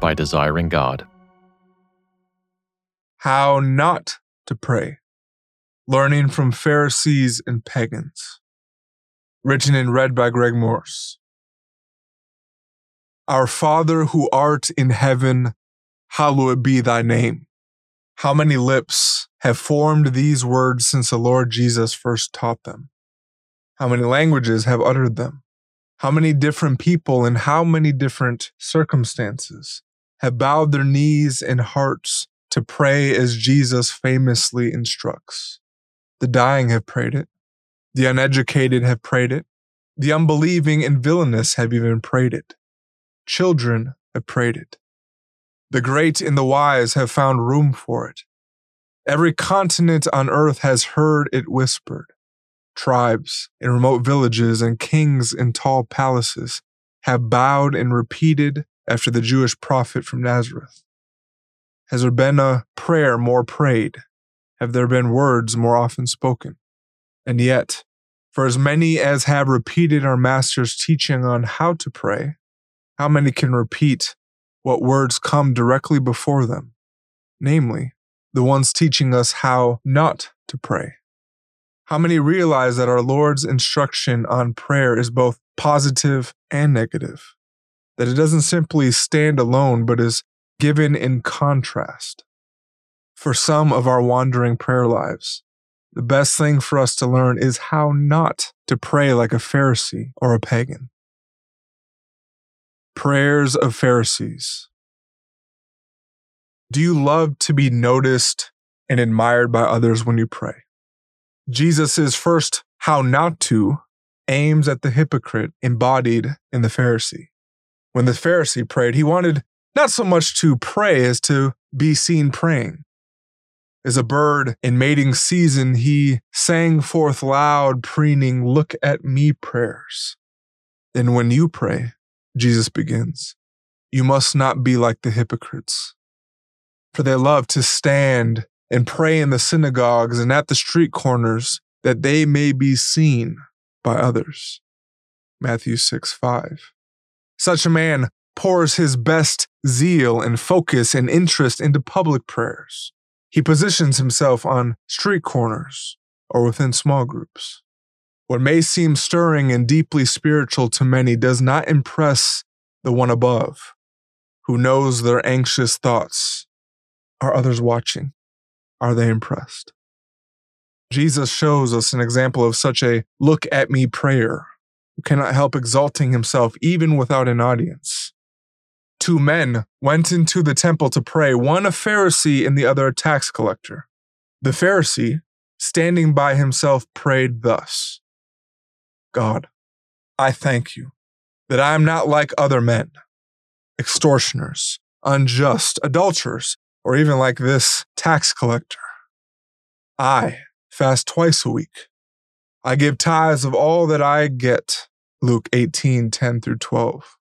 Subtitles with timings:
[0.00, 1.06] by Desiring God.
[3.18, 4.98] How not to pray.
[5.86, 8.40] Learning from Pharisees and pagans.
[9.44, 11.18] Written and read by Greg Morse.
[13.26, 15.54] Our Father who art in heaven,
[16.08, 17.46] hallowed be thy name.
[18.16, 22.88] How many lips have formed these words since the Lord Jesus first taught them?
[23.76, 25.42] How many languages have uttered them?
[25.98, 29.82] How many different people in how many different circumstances
[30.20, 35.58] have bowed their knees and hearts to pray as Jesus famously instructs?
[36.20, 37.28] The dying have prayed it.
[37.94, 39.44] The uneducated have prayed it.
[39.96, 42.54] The unbelieving and villainous have even prayed it.
[43.26, 44.76] Children have prayed it.
[45.72, 48.20] The great and the wise have found room for it.
[49.04, 52.12] Every continent on earth has heard it whispered
[52.78, 56.62] tribes in remote villages and kings in tall palaces
[57.02, 60.84] have bowed and repeated after the Jewish prophet from Nazareth?
[61.88, 63.96] Has there been a prayer more prayed?
[64.60, 66.56] Have there been words more often spoken?
[67.26, 67.82] And yet,
[68.30, 72.36] for as many as have repeated our Master's teaching on how to pray,
[72.96, 74.14] how many can repeat
[74.62, 76.74] what words come directly before them?
[77.40, 77.94] Namely,
[78.32, 80.97] the ones teaching us how not to pray.
[81.88, 87.34] How many realize that our Lord's instruction on prayer is both positive and negative?
[87.96, 90.22] That it doesn't simply stand alone, but is
[90.60, 92.24] given in contrast.
[93.16, 95.42] For some of our wandering prayer lives,
[95.94, 100.12] the best thing for us to learn is how not to pray like a Pharisee
[100.16, 100.90] or a pagan.
[102.94, 104.68] Prayers of Pharisees.
[106.70, 108.52] Do you love to be noticed
[108.90, 110.64] and admired by others when you pray?
[111.48, 113.78] Jesus' first how not to
[114.28, 117.28] aims at the hypocrite embodied in the Pharisee.
[117.92, 119.42] When the Pharisee prayed, he wanted
[119.74, 122.84] not so much to pray as to be seen praying.
[123.84, 130.16] As a bird in mating season, he sang forth loud, preening, Look at me prayers.
[130.94, 131.92] Then when you pray,
[132.36, 133.34] Jesus begins,
[133.90, 135.94] you must not be like the hypocrites.
[136.92, 141.60] For they love to stand and pray in the synagogues and at the street corners
[141.82, 143.36] that they may be seen
[143.82, 144.60] by others.
[145.40, 146.72] Matthew 6 5.
[147.38, 152.92] Such a man pours his best zeal and focus and interest into public prayers.
[153.30, 155.96] He positions himself on street corners
[156.30, 157.62] or within small groups.
[158.26, 162.44] What may seem stirring and deeply spiritual to many does not impress
[162.84, 163.74] the one above,
[164.44, 166.46] who knows their anxious thoughts.
[167.20, 168.12] Are others watching?
[168.80, 169.72] Are they impressed?
[170.90, 174.46] Jesus shows us an example of such a look at me prayer,
[174.96, 178.12] who cannot help exalting himself even without an audience.
[178.98, 182.94] Two men went into the temple to pray, one a Pharisee and the other a
[182.94, 183.86] tax collector.
[184.40, 185.20] The Pharisee,
[185.58, 188.00] standing by himself, prayed thus
[189.12, 189.48] God,
[190.18, 190.92] I thank you
[191.48, 192.90] that I am not like other men,
[193.78, 198.78] extortioners, unjust, adulterers, or even like this tax collector.
[199.98, 200.38] I
[200.70, 201.88] fast twice a week.
[202.64, 204.88] I give tithes of all that I get.
[205.20, 207.16] Luke 18, 10 through 12.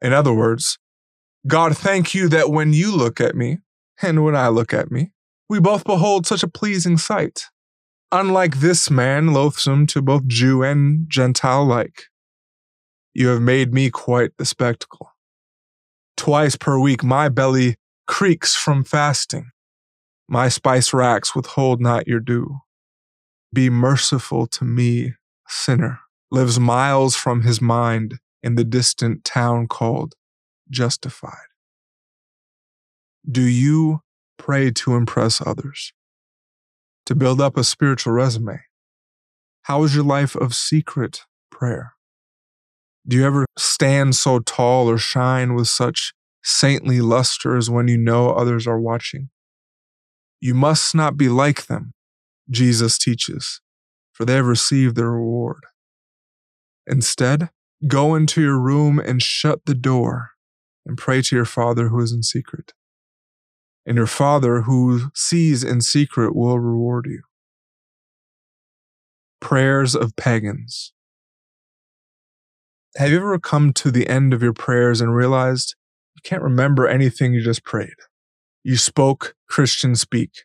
[0.00, 0.78] In other words,
[1.46, 3.58] God, thank you that when you look at me
[4.02, 5.12] and when I look at me,
[5.48, 7.44] we both behold such a pleasing sight.
[8.12, 12.04] Unlike this man, loathsome to both Jew and Gentile alike,
[13.14, 15.10] you have made me quite the spectacle.
[16.16, 19.50] Twice per week, my belly creaks from fasting.
[20.28, 22.60] My spice racks withhold not your due.
[23.52, 25.14] Be merciful to me,
[25.48, 26.00] sinner,
[26.30, 30.14] lives miles from his mind in the distant town called
[30.70, 31.46] Justified.
[33.28, 34.00] Do you
[34.36, 35.92] pray to impress others?
[37.06, 38.60] To build up a spiritual resume?
[39.62, 41.94] How is your life of secret prayer?
[43.06, 46.12] Do you ever stand so tall or shine with such
[46.46, 49.28] saintly luster is when you know others are watching.
[50.40, 51.92] You must not be like them,
[52.48, 53.60] Jesus teaches,
[54.12, 55.64] for they have received their reward.
[56.86, 57.50] Instead,
[57.88, 60.30] go into your room and shut the door
[60.86, 62.72] and pray to your Father who is in secret.
[63.84, 67.22] And your Father who sees in secret will reward you.
[69.40, 70.92] Prayers of Pagans.
[72.94, 75.74] Have you ever come to the end of your prayers and realized
[76.26, 77.94] can't remember anything you just prayed.
[78.64, 80.42] You spoke Christian speak.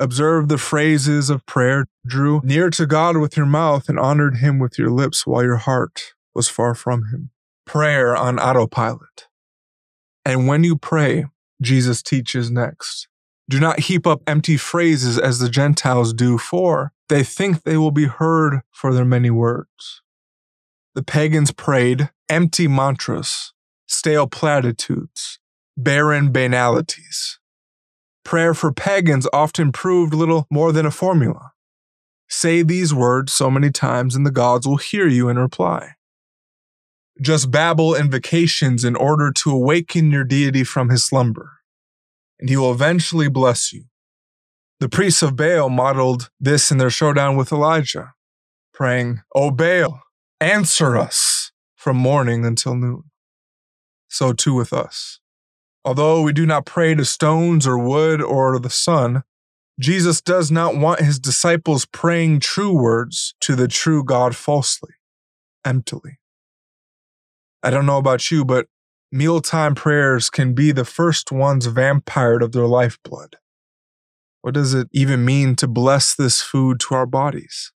[0.00, 4.58] Observe the phrases of prayer, drew near to God with your mouth, and honored Him
[4.58, 7.30] with your lips while your heart was far from Him.
[7.64, 9.28] Prayer on autopilot.
[10.24, 11.26] And when you pray,
[11.62, 13.06] Jesus teaches next.
[13.48, 17.92] Do not heap up empty phrases as the Gentiles do, for they think they will
[17.92, 20.02] be heard for their many words.
[20.96, 23.52] The pagans prayed empty mantras,
[24.00, 25.38] stale platitudes,
[25.76, 27.38] barren banalities.
[28.24, 31.52] Prayer for pagans often proved little more than a formula.
[32.26, 35.96] Say these words so many times, and the gods will hear you and reply.
[37.20, 41.58] Just babble invocations in order to awaken your deity from his slumber,
[42.38, 43.84] and he will eventually bless you.
[44.78, 48.14] The priests of Baal modeled this in their showdown with Elijah,
[48.72, 50.00] praying, O Baal,
[50.40, 53.09] answer us from morning until noon.
[54.10, 55.20] So too with us.
[55.84, 59.22] Although we do not pray to stones or wood or the sun,
[59.78, 64.92] Jesus does not want his disciples praying true words to the true God falsely,
[65.64, 66.18] emptily.
[67.62, 68.66] I don't know about you, but
[69.10, 73.36] mealtime prayers can be the first ones vampired of their lifeblood.
[74.42, 77.72] What does it even mean to bless this food to our bodies?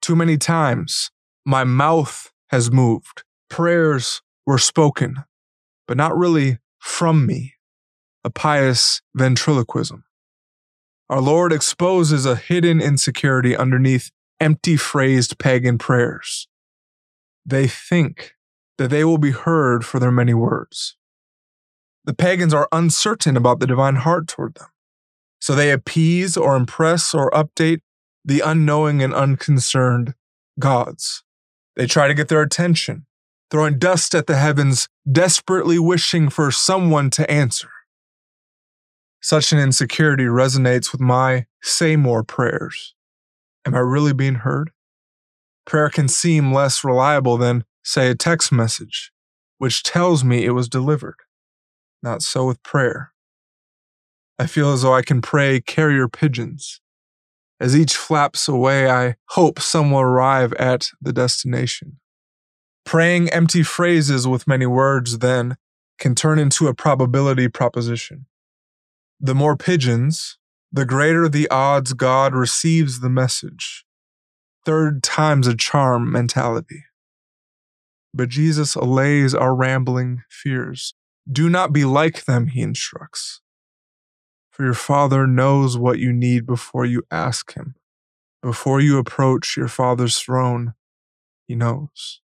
[0.00, 1.10] Too many times,
[1.44, 3.24] my mouth has moved.
[3.50, 5.24] Prayers were spoken,
[5.86, 7.54] but not really from me,
[8.24, 10.04] a pious ventriloquism.
[11.08, 14.10] Our Lord exposes a hidden insecurity underneath
[14.40, 16.48] empty phrased pagan prayers.
[17.44, 18.34] They think
[18.78, 20.96] that they will be heard for their many words.
[22.04, 24.68] The pagans are uncertain about the divine heart toward them,
[25.40, 27.80] so they appease or impress or update
[28.24, 30.14] the unknowing and unconcerned
[30.58, 31.22] gods.
[31.76, 33.06] They try to get their attention,
[33.50, 37.70] throwing dust at the heavens, desperately wishing for someone to answer.
[39.20, 42.94] Such an insecurity resonates with my say more prayers.
[43.66, 44.70] Am I really being heard?
[45.64, 49.10] Prayer can seem less reliable than, say, a text message,
[49.58, 51.16] which tells me it was delivered.
[52.02, 53.12] Not so with prayer.
[54.38, 56.80] I feel as though I can pray carrier pigeons.
[57.60, 61.98] As each flaps away, I hope some will arrive at the destination.
[62.84, 65.56] Praying empty phrases with many words, then,
[65.98, 68.26] can turn into a probability proposition.
[69.20, 70.38] The more pigeons,
[70.72, 73.84] the greater the odds God receives the message.
[74.64, 76.84] Third time's a charm mentality.
[78.12, 80.94] But Jesus allays our rambling fears.
[81.30, 83.40] Do not be like them, he instructs.
[84.54, 87.74] For your Father knows what you need before you ask Him.
[88.40, 90.74] Before you approach your Father's throne,
[91.48, 92.20] He knows.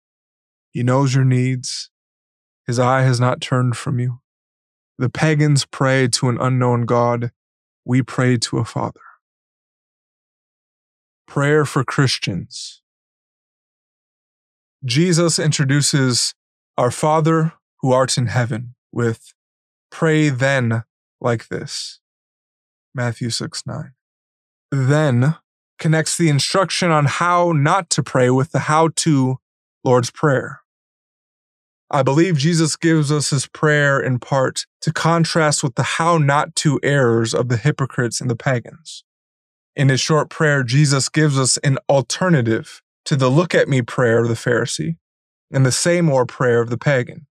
[0.75, 1.89] He knows your needs.
[2.67, 4.19] His eye has not turned from you.
[4.97, 7.31] The pagans pray to an unknown God.
[7.85, 8.99] We pray to a Father.
[11.25, 12.81] Prayer for Christians.
[14.83, 16.33] Jesus introduces
[16.77, 19.33] our Father who art in heaven with,
[19.89, 20.83] Pray then
[21.21, 22.01] like this.
[22.93, 23.93] Matthew 6 9.
[24.71, 25.35] Then
[25.79, 29.37] connects the instruction on how not to pray with the how to
[29.85, 30.59] Lord's Prayer.
[31.95, 36.53] I believe Jesus gives us his prayer in part to contrast with the how not
[36.57, 39.05] to errors of the hypocrites and the pagans.
[39.77, 44.21] In his short prayer, Jesus gives us an alternative to the look at me prayer
[44.21, 44.97] of the Pharisee
[45.49, 47.27] and the say more prayer of the pagan.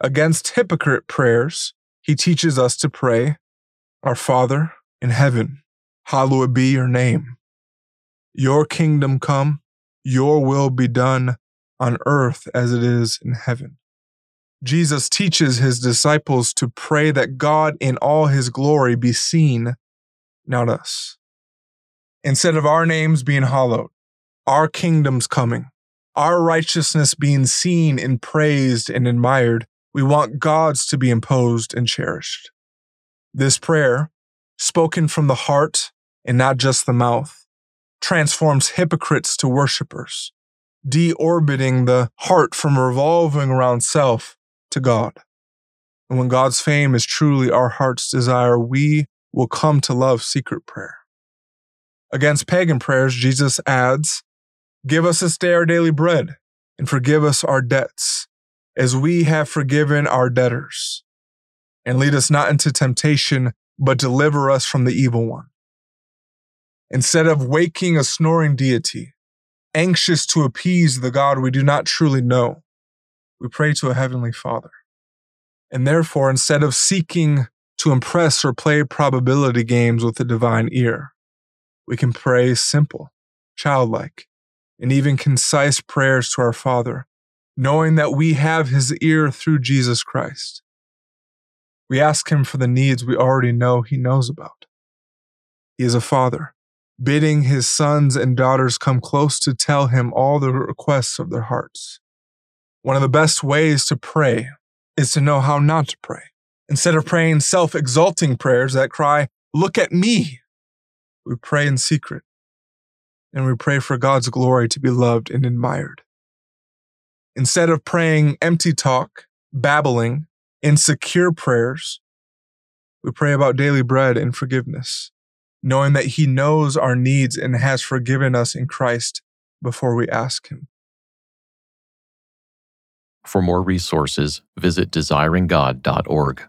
[0.00, 3.36] Against hypocrite prayers, he teaches us to pray,
[4.02, 5.62] our Father in heaven,
[6.06, 7.36] hallowed be your name.
[8.34, 9.60] Your kingdom come,
[10.02, 11.36] your will be done
[11.78, 13.76] on earth as it is in heaven.
[14.62, 19.74] Jesus teaches his disciples to pray that God in all his glory be seen,
[20.46, 21.18] not us.
[22.24, 23.90] Instead of our names being hallowed,
[24.46, 25.66] our kingdom's coming,
[26.14, 31.86] our righteousness being seen and praised and admired, we want God's to be imposed and
[31.86, 32.50] cherished.
[33.32, 34.10] This prayer,
[34.58, 35.92] spoken from the heart
[36.24, 37.46] and not just the mouth,
[38.00, 40.32] transforms hypocrites to worshipers,
[40.88, 44.36] deorbiting the heart from revolving around self
[44.70, 45.12] to God.
[46.08, 50.66] And when God's fame is truly our heart's desire, we will come to love secret
[50.66, 50.98] prayer.
[52.12, 54.22] Against pagan prayers, Jesus adds,
[54.86, 56.36] Give us this day our daily bread,
[56.78, 58.28] and forgive us our debts,
[58.76, 61.02] as we have forgiven our debtors
[61.86, 65.46] and lead us not into temptation, but deliver us from the evil one.
[66.90, 69.14] Instead of waking a snoring deity,
[69.76, 72.62] anxious to appease the God we do not truly know,
[73.38, 74.70] we pray to a heavenly Father.
[75.70, 77.46] And therefore, instead of seeking
[77.78, 81.12] to impress or play probability games with the divine ear,
[81.86, 83.12] we can pray simple,
[83.56, 84.26] childlike,
[84.80, 87.06] and even concise prayers to our Father,
[87.56, 90.62] knowing that we have his ear through Jesus Christ
[91.88, 94.66] We ask Him for the needs we already know He knows about.
[95.78, 96.55] He is a Father,
[97.02, 101.42] bidding His sons and daughters come close to tell Him all the requests of their
[101.42, 102.00] hearts.
[102.82, 104.48] One of the best ways to pray
[104.96, 106.22] is to know how not to pray.
[106.68, 110.40] Instead of praying self exalting prayers that cry, Look at me,
[111.24, 112.22] we pray in secret
[113.32, 116.02] and we pray for God's glory to be loved and admired.
[117.34, 120.26] Instead of praying empty talk, babbling,
[120.62, 122.00] insecure prayers,
[123.02, 125.10] we pray about daily bread and forgiveness,
[125.66, 129.20] knowing that He knows our needs and has forgiven us in Christ
[129.60, 130.68] before we ask Him.
[133.26, 136.42] For more resources, visit desiringgod.org.